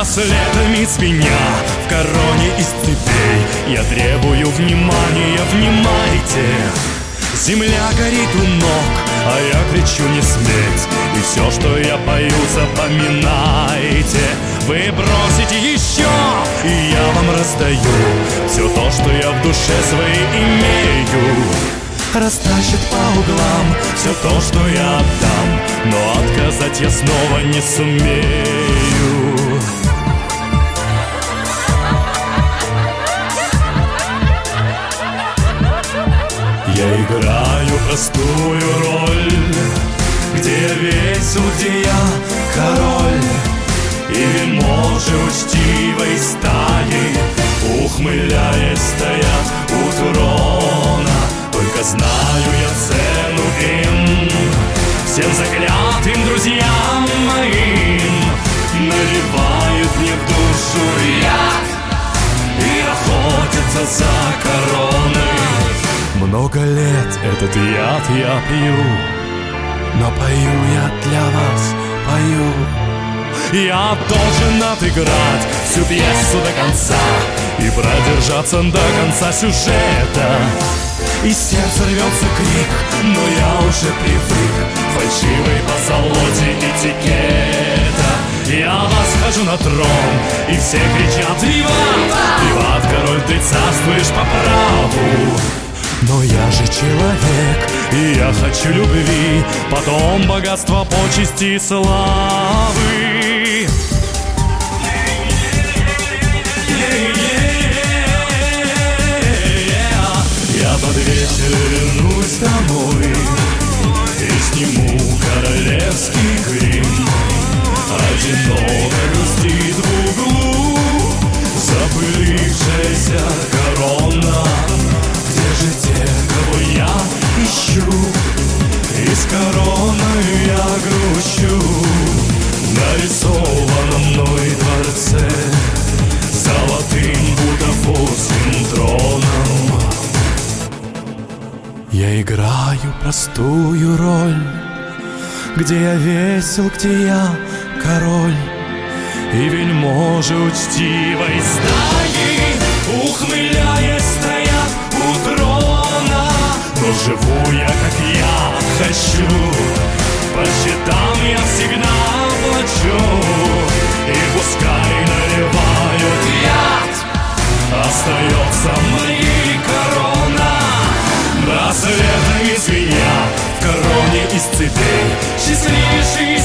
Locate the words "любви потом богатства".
98.70-100.84